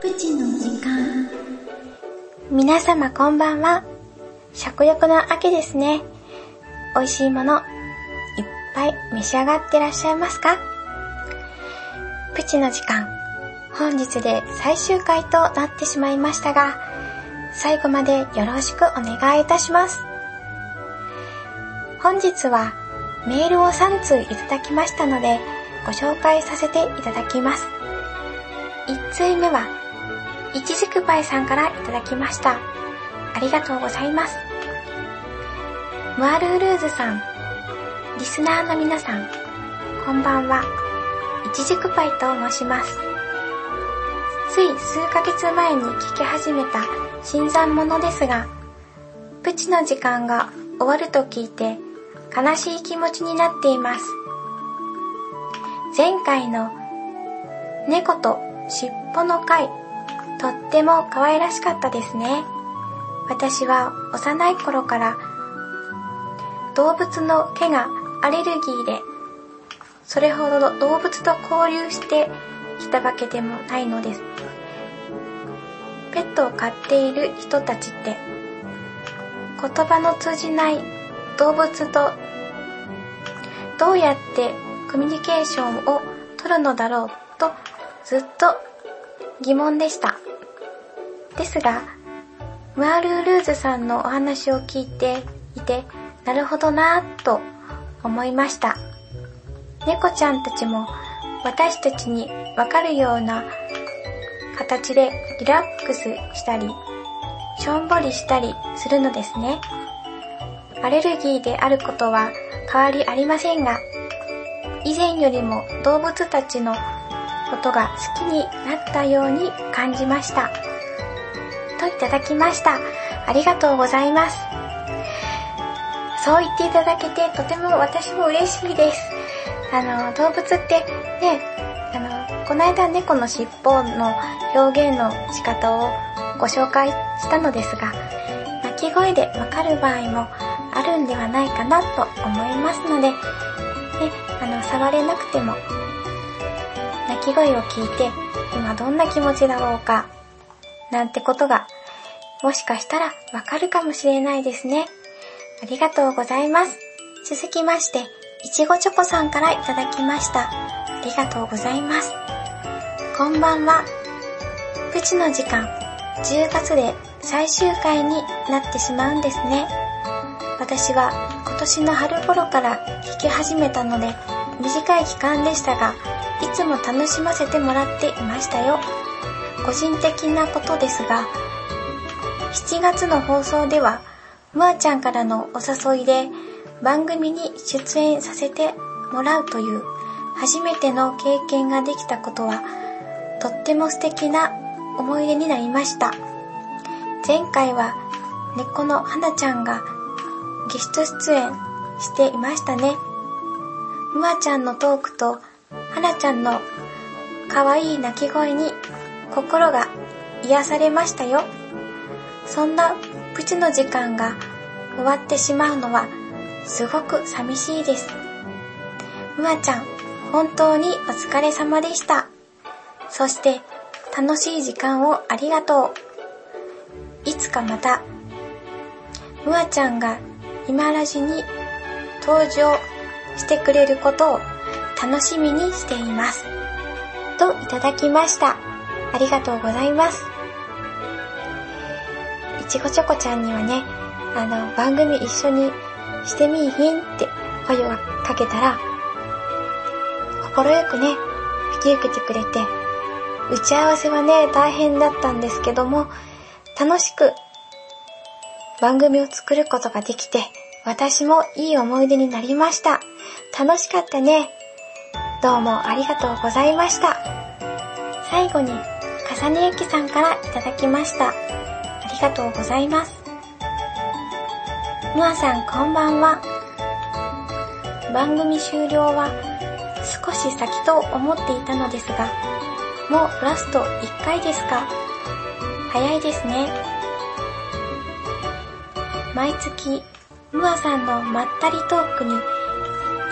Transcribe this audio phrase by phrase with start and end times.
[0.00, 1.28] プチの時間
[2.50, 3.84] 皆様こんばんは。
[4.54, 6.00] 食欲の秋ですね。
[6.94, 7.62] 美味しいもの、いっ
[8.74, 10.58] ぱい召し上がってらっしゃいますか？
[12.34, 13.08] プチの時間、
[13.74, 16.80] 本日で最終回となってしまいましたが、
[17.52, 20.00] 最後までよろしくお願いいたします。
[22.02, 22.72] 本日は
[23.26, 25.38] メールを3通いただきましたので、
[25.86, 27.66] ご紹介させていただきます。
[28.90, 29.68] 1通目は、
[30.52, 32.58] いちじくパイさんからいただきました。
[33.34, 34.36] ありがとうございます。
[36.18, 37.22] ムアルールーズさん、
[38.18, 39.28] リスナーの皆さん、
[40.04, 40.64] こんばんは。
[41.46, 42.98] いちじくパイと申します。
[44.50, 46.84] つい数ヶ月前に聞き始めた
[47.22, 48.48] 新参者ですが、
[49.44, 50.50] プチの時間が
[50.80, 51.78] 終わると聞いて
[52.36, 54.04] 悲しい気持ちになっています。
[55.96, 56.72] 前回の
[57.88, 59.68] 猫と尻尾の回、
[60.40, 62.44] とっても可愛らしかったですね。
[63.28, 65.16] 私は幼い頃から
[66.74, 67.88] 動物の毛が
[68.22, 69.00] アレルギーで、
[70.04, 72.30] それほど動物と交流して
[72.80, 74.22] きたわけでもないのです。
[76.12, 78.16] ペットを飼っている人たちって、
[79.60, 80.78] 言葉の通じない
[81.38, 82.10] 動物と
[83.78, 84.54] どうやって
[84.90, 86.00] コミュニケーションを
[86.36, 87.50] 取るのだろうと
[88.04, 88.69] ずっと
[89.42, 90.18] 疑問でした。
[91.36, 91.82] ですが、
[92.76, 95.22] ムアルールーズさんのお話を聞いて
[95.56, 95.84] いて、
[96.24, 97.40] なるほどなぁと
[98.02, 98.76] 思いました。
[99.86, 100.86] 猫ちゃんたちも
[101.42, 103.44] 私たちにわかるような
[104.58, 105.10] 形で
[105.40, 106.02] リラックス
[106.34, 106.68] したり、
[107.58, 109.58] しょんぼりしたりするのですね。
[110.82, 112.30] アレルギーであることは
[112.70, 113.78] 変わりありませんが、
[114.84, 116.74] 以前よりも動物たちの
[117.50, 120.50] ことが好きになったように感じました。
[121.78, 122.78] といただきました。
[123.26, 124.38] ありがとうございます。
[126.24, 128.98] そう言っていただけてとても私も嬉しいです。
[129.72, 130.84] あの、動物って
[131.20, 131.40] ね、
[131.94, 134.14] あの、この間猫の尻尾の
[134.54, 135.90] 表現の仕方を
[136.38, 137.92] ご紹介したのですが、
[138.64, 140.28] 鳴き声でわかる場合も
[140.74, 143.16] あるんではないかなと思いますので、ね、
[144.42, 145.54] あの、触れなくても、
[147.10, 148.08] 鳴き声を聞いて、
[148.54, 150.06] 今どんな気持ちだろうか、
[150.92, 151.66] なんてことが、
[152.40, 154.86] もしかしたらわかるかもしれないですね。
[155.60, 156.78] ありがとうございます。
[157.28, 157.98] 続きまして、
[158.44, 160.50] いちごチョコさんからいただきました。
[160.50, 162.12] ありがとうございます。
[163.18, 163.82] こんばんは。
[164.92, 165.66] プチの時間、
[166.22, 169.66] 10月で最終回になってしまうんですね。
[170.60, 171.10] 私は
[171.44, 174.14] 今年の春頃から聞き始めたので、
[174.60, 175.94] 短い期間でしたが、
[176.42, 178.78] いつも楽しませてもらっていましたよ。
[179.64, 181.26] 個人的なことですが、
[182.52, 184.00] 7月の放送では、
[184.54, 186.28] むあちゃんからのお誘いで
[186.82, 188.74] 番組に出演させて
[189.12, 189.82] もらうという
[190.36, 192.62] 初めての経験ができたことは、
[193.40, 194.50] とっても素敵な
[194.98, 196.12] 思い出になりました。
[197.26, 197.94] 前回は
[198.56, 199.82] 猫の花ちゃんが
[200.72, 201.52] ゲスト出演
[202.00, 203.09] していましたね。
[204.12, 205.38] むあちゃんのトークと
[205.92, 206.60] 花ちゃんの
[207.48, 208.72] 可愛い鳴き声に
[209.34, 209.88] 心が
[210.42, 211.42] 癒されましたよ。
[212.46, 212.96] そんな
[213.34, 214.34] プチの時間が
[214.96, 216.08] 終わってしまうのは
[216.64, 218.08] すごく寂しいです。
[219.38, 219.84] むあちゃん、
[220.32, 222.26] 本当にお疲れ様でした。
[223.08, 223.60] そして
[224.16, 225.94] 楽しい時間をありがと
[227.24, 227.28] う。
[227.28, 228.02] いつかまた、
[229.44, 230.18] むあちゃんが
[230.68, 231.44] 今ラジに
[232.26, 232.76] 登場
[233.36, 234.40] してくれることを
[235.00, 236.44] 楽しみにしています。
[237.38, 238.56] といただきました。
[239.12, 240.24] ありがとうございます。
[242.60, 243.82] いちごチョコちゃんにはね、
[244.36, 245.70] あの、番組一緒に
[246.24, 247.28] してみいひんって
[247.66, 247.88] 声を
[248.24, 248.78] かけたら、
[250.44, 251.08] 心よくね、
[251.76, 252.60] 引き受けてくれて、
[253.50, 256.06] 打ち合わせはね、大変だったんですけども、
[256.78, 257.32] 楽しく
[258.80, 260.44] 番組を作ることができて、
[260.84, 263.00] 私もいい思い出になりました。
[263.58, 264.48] 楽しかったね。
[265.42, 267.18] どうもありがとうございました。
[268.30, 268.72] 最後に、
[269.28, 271.28] かさねゆきさんからいただきました。
[271.28, 271.32] あ
[272.10, 273.12] りがとうございます。
[275.14, 276.40] むあさんこんばんは。
[278.14, 279.30] 番組終了は
[280.24, 282.26] 少し先と思っていたのですが、
[283.10, 284.88] もうラスト1回ですか。
[285.92, 286.68] 早いですね。
[289.34, 290.02] 毎月、
[290.52, 292.34] ムアさんのまったりトークに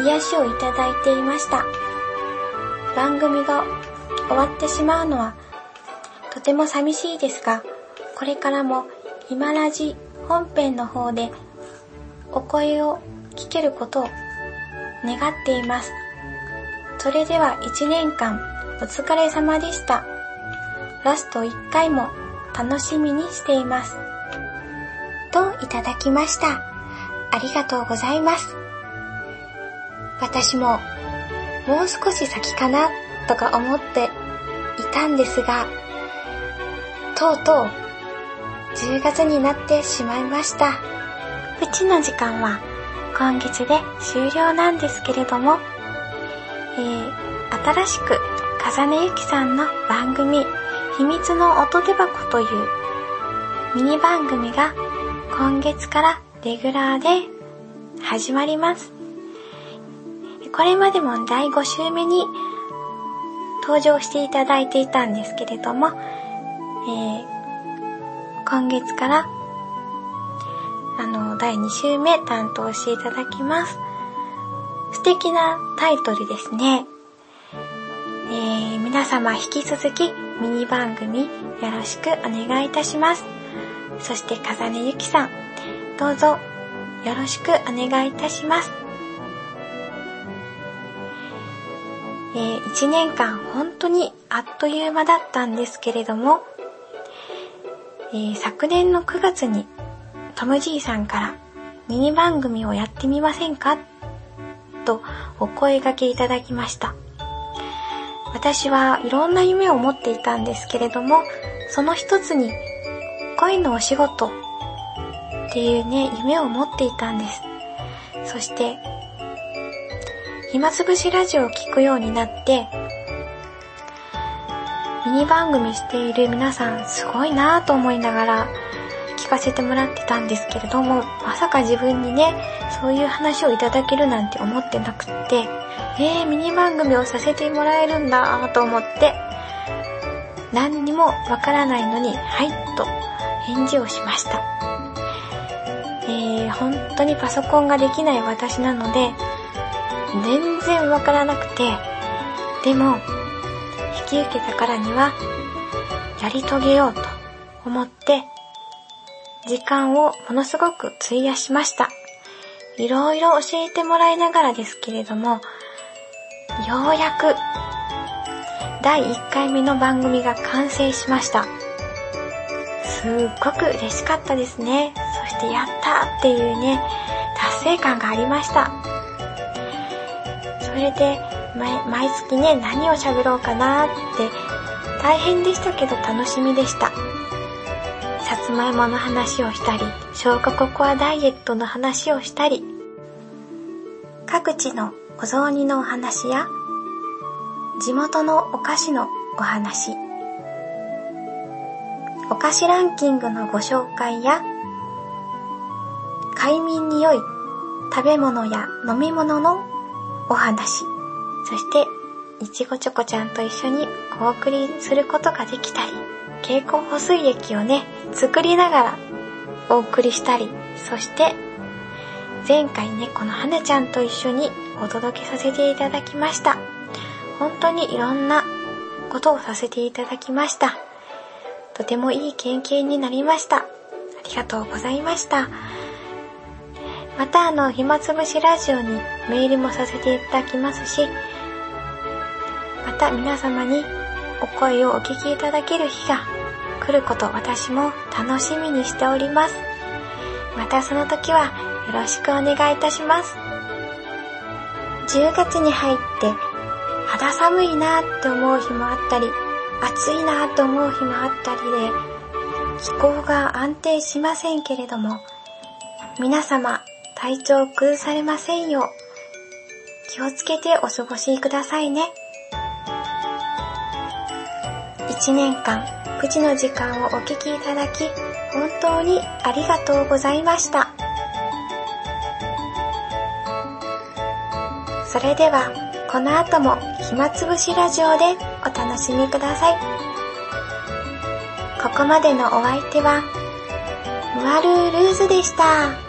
[0.00, 1.64] 癒しをいただいていました。
[2.94, 3.64] 番組が
[4.28, 5.34] 終わってしまうのは
[6.32, 7.62] とても寂しいですが、
[8.16, 8.86] これからも
[9.30, 9.96] 今ラジ
[10.28, 11.30] 本編の方で
[12.30, 13.00] お声を
[13.34, 14.08] 聞けることを
[15.04, 15.90] 願っています。
[16.98, 18.40] それでは1年間
[18.80, 20.04] お疲れ様でした。
[21.04, 22.08] ラスト1回も
[22.56, 23.96] 楽しみにしています。
[25.32, 26.77] といただきました。
[27.30, 28.56] ありがとうございます。
[30.20, 30.78] 私も
[31.66, 32.88] もう少し先かな
[33.28, 34.08] とか思ってい
[34.92, 35.66] たんですが、
[37.16, 37.70] とうとう
[38.76, 40.70] 10月になってしまいました。
[41.60, 42.60] うちの時間は
[43.18, 45.58] 今月で終了なんですけれども、
[46.78, 48.16] えー、新しく
[48.60, 50.44] 風根ゆきさんの番組、
[50.96, 52.46] 秘密の音手箱という
[53.74, 54.72] ミニ番組が
[55.36, 57.28] 今月からレギュラーで
[58.00, 58.92] 始まります。
[60.52, 62.24] これまでも第5週目に
[63.62, 67.24] 登場していただいていたんですけれども、えー、
[68.48, 69.26] 今月から
[71.00, 73.78] あの、第2週目担当していただきます。
[74.92, 76.86] 素敵なタイトルですね。
[78.30, 81.28] えー、皆様引き続きミニ番組よ
[81.72, 83.24] ろしくお願いいたします。
[83.98, 85.47] そして、かざねゆきさん、
[85.98, 86.38] どうぞ
[87.04, 88.70] よろしくお願いいたします。
[92.36, 96.42] えー、1年間本当にあっという間だったんですけれども、
[98.12, 99.66] えー、昨年の9月に
[100.36, 101.34] トムじいさんから
[101.88, 103.78] ミニ番組をやってみませんか？
[104.84, 105.02] と
[105.40, 106.94] お声掛けいただきました。
[108.34, 111.24] 私はいろんな夢を持っていたんですけれども、
[111.70, 112.52] その一つに
[113.40, 114.30] 恋のお仕事
[115.58, 117.42] っていうね、夢を持っていたんです。
[118.24, 118.78] そして、
[120.52, 122.68] 暇つぶしラジオを聴くようになって、
[125.04, 128.48] ミニ番組している皆さんすごいなぁと思いながら
[129.16, 132.36] 聞かせてもらってたんですけれども、まさか自分にね、
[132.80, 135.48] そういう話をいただけるなんて思ってなくって、
[135.98, 139.12] えー、ミニ番組をさせてもらえるんだと思って、
[140.52, 142.86] 何にもわからないのに、はいと
[143.52, 144.87] 返事をしました。
[146.08, 149.10] えー、本当にパソコンができない私なので、
[150.24, 151.76] 全然わからなくて、
[152.64, 152.96] でも、
[154.00, 155.12] 引き受けたからには、
[156.22, 157.02] やり遂げようと
[157.66, 158.24] 思って、
[159.46, 161.88] 時間をものすごく費やしました。
[162.78, 165.40] いろいろ教えてもらいながらですけれども、
[166.66, 167.34] ようやく、
[168.82, 171.44] 第1回目の番組が完成しました。
[172.84, 173.10] すっ
[173.44, 174.94] ごく嬉しかったですね。
[175.38, 176.82] そしてやったっていうね、
[177.36, 178.72] 達成感がありました。
[180.60, 181.20] それで、
[181.56, 184.28] 毎月ね、何を喋ろうかなって、
[185.00, 186.90] 大変でしたけど楽しみでした。
[188.20, 192.64] さつまいもの話をしたり、消化ココアダイエットの話をしたり、
[194.26, 194.92] 各地の
[195.22, 196.46] お雑煮のお話や、
[197.80, 199.06] 地元のお菓子の
[199.38, 199.92] お話、
[202.30, 204.42] お菓子ランキングのご紹介や、
[206.38, 207.16] 快眠に良い
[207.92, 209.58] 食べ物や飲み物の
[210.28, 210.84] お話、
[211.44, 211.86] そして、
[212.40, 213.88] いちごチョコちゃんと一緒に
[214.20, 215.92] お送りすることができたり、
[216.42, 218.98] 蛍光補水液をね、作りながら
[219.68, 221.34] お送りしたり、そして、
[222.46, 226.56] 前回ね、この花ちゃんと一緒にお届けさせていただきました。
[227.40, 228.44] 本当にいろんな
[229.10, 230.76] ことをさせていただきました。
[231.74, 233.56] とてもいい経験になりました。
[233.56, 233.66] あ
[234.28, 235.48] りがとうございました。
[237.18, 238.92] またあの、暇つぶしラジオに
[239.28, 241.08] メールもさせていただきますし、
[242.86, 243.84] また皆様に
[244.40, 246.20] お声をお聞きいただける日が
[246.80, 249.56] 来ること私も楽しみにしております。
[250.56, 251.46] またその時は
[251.88, 253.36] よろしくお願いいたします。
[255.08, 256.32] 10月に入って
[257.08, 259.26] 肌寒いなって思う日もあったり、
[259.82, 261.90] 暑いなって思う日もあったりで、
[262.80, 265.18] 気候が安定しませんけれども、
[266.20, 266.80] 皆様
[267.20, 272.12] 体調を崩されませんよう、気をつけてお過ごしくださいね。
[275.08, 275.84] 1年間、
[276.20, 278.04] プチの時間をお聞きいただき、
[278.52, 280.94] 本当にありがとうございました。
[285.08, 285.72] それでは、
[286.12, 286.76] この後も
[287.10, 289.78] 暇つぶしラジオでお楽しみください。
[291.82, 293.22] ここまでのお相手は、
[294.36, 296.07] ムアルールーズでした。